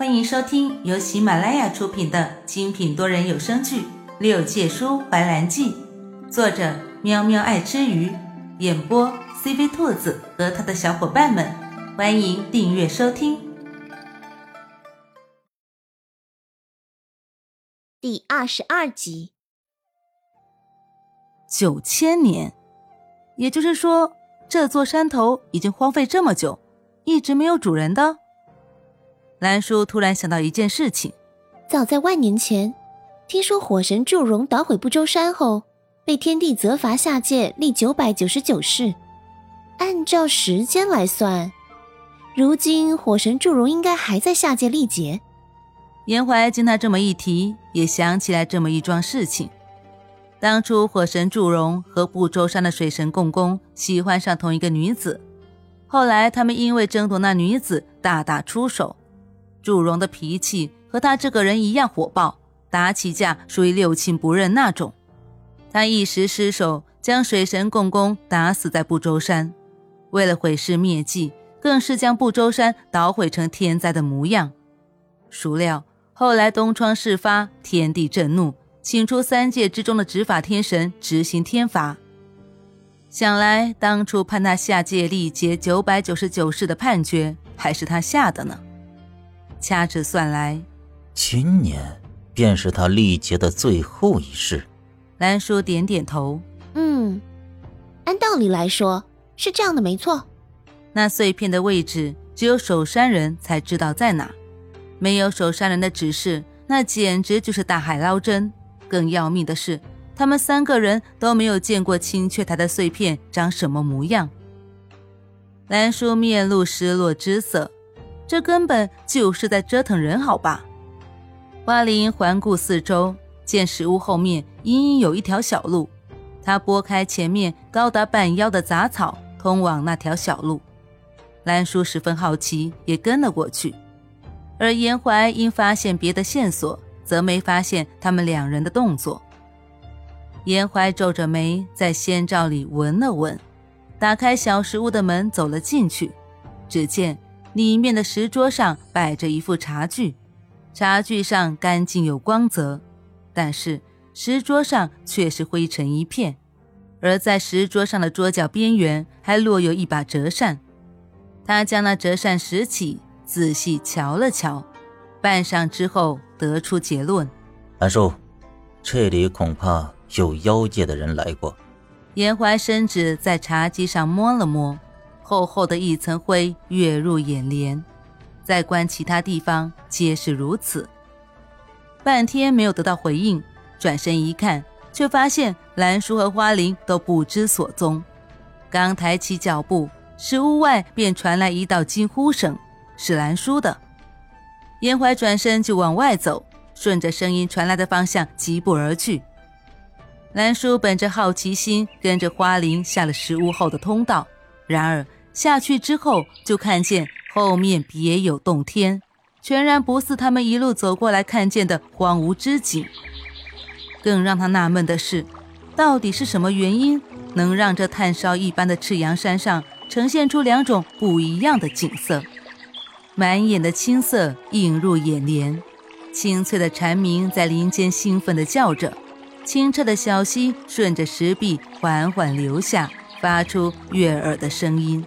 [0.00, 3.82] 欢迎收听由喜马拉雅出品的精品多人有声剧
[4.18, 5.74] 《六界书怀兰记》，
[6.30, 8.10] 作者喵喵爱吃鱼，
[8.60, 9.12] 演播
[9.44, 11.54] CV 兔子和他的小伙伴们。
[11.98, 13.38] 欢迎订阅收听。
[18.00, 19.34] 第二十二集，
[21.46, 22.54] 九千年，
[23.36, 24.14] 也就是说，
[24.48, 26.58] 这座山头已经荒废这么久，
[27.04, 28.19] 一直没有主人的。
[29.40, 31.14] 兰叔突然想到一件事情：
[31.66, 32.74] 早在万年前，
[33.26, 35.62] 听说火神祝融捣毁不周山后，
[36.04, 38.94] 被天帝责罚下界历九百九十九世。
[39.78, 41.50] 按照时间来算，
[42.36, 45.18] 如今火神祝融应该还在下界历劫。
[46.04, 49.48] 严怀经他这么一提，也想起来这么一桩事情：
[50.38, 55.18] 当初火神祝融和不周山的水神共工喜欢上同一个女子，
[55.86, 58.96] 后来他们因为争夺那女子大打出手。
[59.62, 62.38] 祝融的脾气和他这个人一样火爆，
[62.70, 64.92] 打起架属于六亲不认那种。
[65.72, 69.52] 他一时失手，将水神共工打死在不周山。
[70.10, 74.50] 为了毁尸灭迹，更是将不周山捣毁成天灾的模样。
[75.30, 81.96] 孰料后来东窗事发，天地震怒，请出三界之中的执法天神执行天罚。
[83.08, 88.58] 想来当初判他下界历劫九百九十九世的判决，还是他下的呢。
[89.60, 90.60] 掐指算来，
[91.12, 92.00] 今年
[92.32, 94.64] 便是他历劫的最后一世。
[95.18, 96.40] 兰叔点点头，
[96.74, 97.20] 嗯，
[98.04, 99.04] 按道理来说
[99.36, 100.24] 是这样的，没错。
[100.92, 104.30] 那碎片的位置，只有守山人才知道在哪。
[104.98, 108.52] 没有守山人的指示，那简直就是大海捞针。
[108.88, 109.78] 更要命的是，
[110.16, 114.28] 他们三个人都没有见过青雀台的碎片长什么模样。
[115.68, 117.70] 兰叔面露失落之色。
[118.30, 120.64] 这根本就是在折腾人，好吧？
[121.64, 123.12] 花灵环顾四周，
[123.44, 125.90] 见石屋后面隐隐有一条小路，
[126.40, 130.60] 他拨开前面高达半腰的杂草，通往那条小路。
[131.42, 133.74] 兰叔十分好奇，也跟了过去。
[134.60, 139.20] 而严怀因发现别的线索，则没发现他们两人的动作。
[140.44, 143.36] 严怀皱着眉，在仙罩里闻了闻，
[143.98, 146.12] 打开小石屋的门，走了进去，
[146.68, 147.18] 只见。
[147.54, 150.14] 里面的石桌上摆着一副茶具，
[150.72, 152.80] 茶具上干净有光泽，
[153.32, 153.80] 但是
[154.14, 156.36] 石桌上却是灰尘一片。
[157.02, 160.60] 而在石桌上的桌角边缘还落有一把折扇。
[161.44, 164.62] 他将那折扇拾起，仔细瞧了瞧，
[165.20, 167.28] 半晌之后得出结论：
[167.78, 168.12] 兰叔，
[168.82, 171.56] 这里恐怕有妖界的人来过。
[172.14, 174.78] 严怀伸指在茶几上摸了摸。
[175.30, 177.80] 厚厚的一层灰跃入眼帘，
[178.42, 180.88] 再观其他地方皆是如此。
[182.02, 183.40] 半天没有得到回应，
[183.78, 188.02] 转身一看，却发现兰叔和花灵都不知所踪。
[188.68, 189.88] 刚抬起脚步，
[190.18, 192.58] 石屋外便传来一道惊呼声，
[192.96, 193.76] 是兰叔的。
[194.80, 199.22] 严怀转身就往外走，顺着声音传来的方向疾步而去。
[200.32, 204.26] 兰叔本着好奇心，跟着花灵下了石屋后的通道，
[204.66, 205.06] 然而。
[205.32, 209.00] 下去之后，就看见后面别有洞天，
[209.40, 212.84] 全然不似他们一路走过来看见的荒芜之景。
[214.02, 215.24] 更让他纳闷的是，
[215.76, 217.00] 到底是什么原因
[217.34, 222.22] 能让这炭烧一般的赤阳山上呈现出两种不一样的景色？
[223.14, 225.62] 满眼的青色映入眼帘，
[226.12, 228.96] 清脆的蝉鸣在林间兴奋地叫着，
[229.44, 232.90] 清澈的小溪顺着石壁缓缓流下，
[233.20, 235.04] 发出悦耳的声音。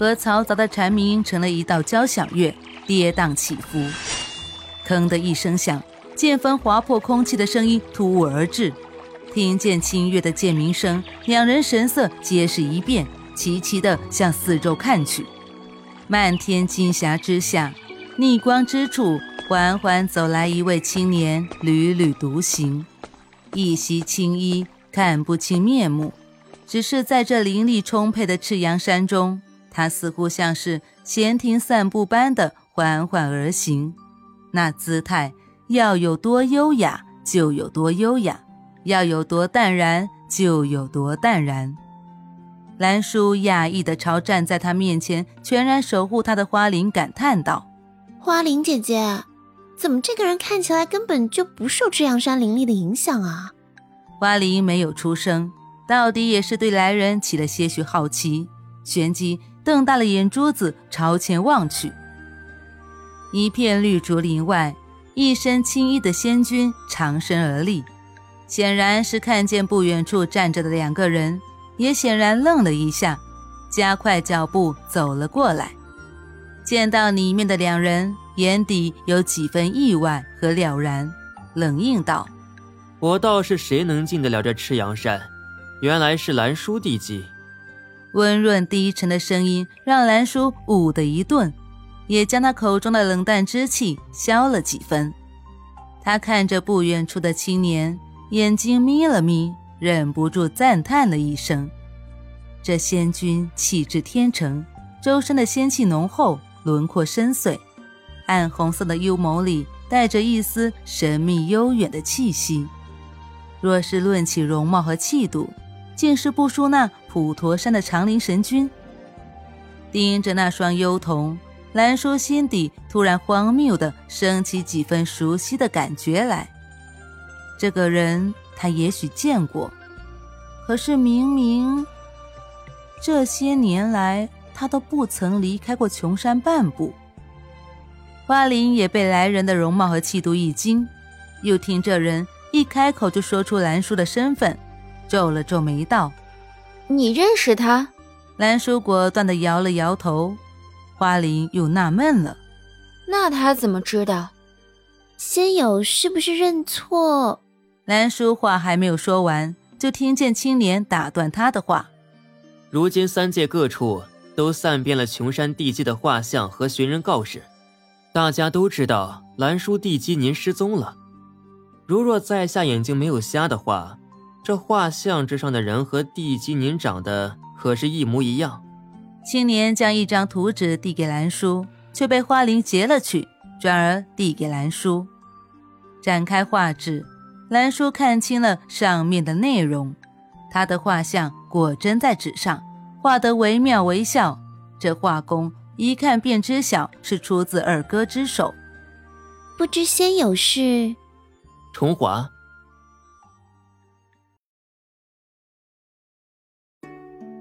[0.00, 2.54] 和嘈杂的蝉鸣成了一道交响乐，
[2.86, 3.78] 跌宕起伏。
[4.88, 5.82] 砰的一声响，
[6.16, 8.72] 剑锋划破空气的声音突兀而至。
[9.34, 15.26] 听见清越的剑鸣声，两人神色皆是一变，齐齐地向四周看去。
[16.08, 17.74] 漫天金霞之下，
[18.16, 19.20] 逆光之处，
[19.50, 22.86] 缓缓走来一位青年，缕缕独行，
[23.52, 26.14] 一袭青衣，看不清面目，
[26.66, 29.42] 只是在这灵力充沛的赤阳山中。
[29.70, 33.94] 他似乎像是闲庭散步般的缓缓而行，
[34.52, 35.32] 那姿态
[35.68, 38.40] 要有多优雅就有多优雅，
[38.84, 41.76] 要有多淡然就有多淡然。
[42.78, 47.70] 兰叔讶异地朝站在他面前全然守护他的花灵感叹道
[48.18, 49.22] ：“花灵姐姐，
[49.78, 53.52] 怎么这个人看起来根本就不受赤阳山灵力的影响啊？”
[54.18, 55.52] 花灵没有出声，
[55.86, 58.48] 到底也是对来人起了些许好奇，
[58.82, 59.38] 旋即。
[59.62, 61.92] 瞪大了眼珠子朝前望去，
[63.32, 64.74] 一片绿竹林外，
[65.14, 67.84] 一身青衣的仙君长身而立，
[68.46, 71.40] 显然是看见不远处站着的两个人，
[71.76, 73.18] 也显然愣了一下，
[73.70, 75.70] 加快脚步走了过来。
[76.64, 81.12] 见到里面的两人，眼底有几分意外和了然，
[81.54, 82.26] 冷应道
[82.98, 85.20] ：“我道是谁能进得了这赤阳山？
[85.82, 87.24] 原来是兰叔弟姬。”
[88.12, 91.52] 温润低沉的声音让兰叔捂的一顿。
[92.06, 95.14] 也将他口中的冷淡之气消了几分。
[96.02, 97.96] 他看着不远处的青年，
[98.30, 101.70] 眼睛眯了眯，忍不住赞叹了一声
[102.64, 104.66] ：“这仙君气质天成，
[105.00, 107.56] 周身的仙气浓厚，轮廓深邃，
[108.26, 112.66] 暗红色的幽眸里带着一丝神秘悠远的气息。
[113.60, 115.48] 若是论起容貌和气度，
[115.94, 118.70] 竟是不输那普陀山的长林神君。”
[119.90, 121.38] 盯着那双幽瞳。
[121.72, 126.48] 兰叔心底突然荒谬的升起几分熟悉的感觉来。
[127.60, 129.70] 这个人他也许见过，
[130.66, 131.86] 可是明明
[133.00, 136.92] 这些年来他都不曾离开过琼山半步。
[138.26, 140.88] 花林也被来人的容貌和气度一惊，
[141.42, 144.58] 又听这人一开口就说出兰叔的身份，
[145.08, 146.12] 皱了皱眉道
[146.90, 147.88] ：“你认识他？”
[148.36, 150.36] 兰叔果断的摇了摇头。
[150.96, 152.36] 花灵又纳闷了，
[153.08, 154.28] 那他怎么知道？
[155.16, 157.40] 仙友是不是认错？
[157.86, 161.88] 兰叔话还没有说完，就听见青莲打断他的话
[162.68, 164.02] ：“如今三界各处
[164.36, 167.42] 都散遍了琼山地基的画像和寻人告示，
[168.12, 170.96] 大家都知道兰叔地基您失踪了。
[171.86, 173.98] 如若在下眼睛没有瞎的话，
[174.42, 178.62] 这画像之上的人和地基您长得可是一模一样。”
[179.24, 183.28] 青年将一张图纸递给兰叔，却被花灵截了去，
[183.60, 185.06] 转而递给兰叔。
[186.02, 187.04] 展开画纸，
[187.50, 189.94] 兰叔看清了上面的内容。
[190.50, 192.62] 他的画像果真在纸上，
[193.02, 194.38] 画得惟妙惟肖。
[194.80, 198.54] 这画工一看便知晓是出自二哥之手。
[199.58, 200.96] 不知仙友是？
[201.74, 202.26] 重华。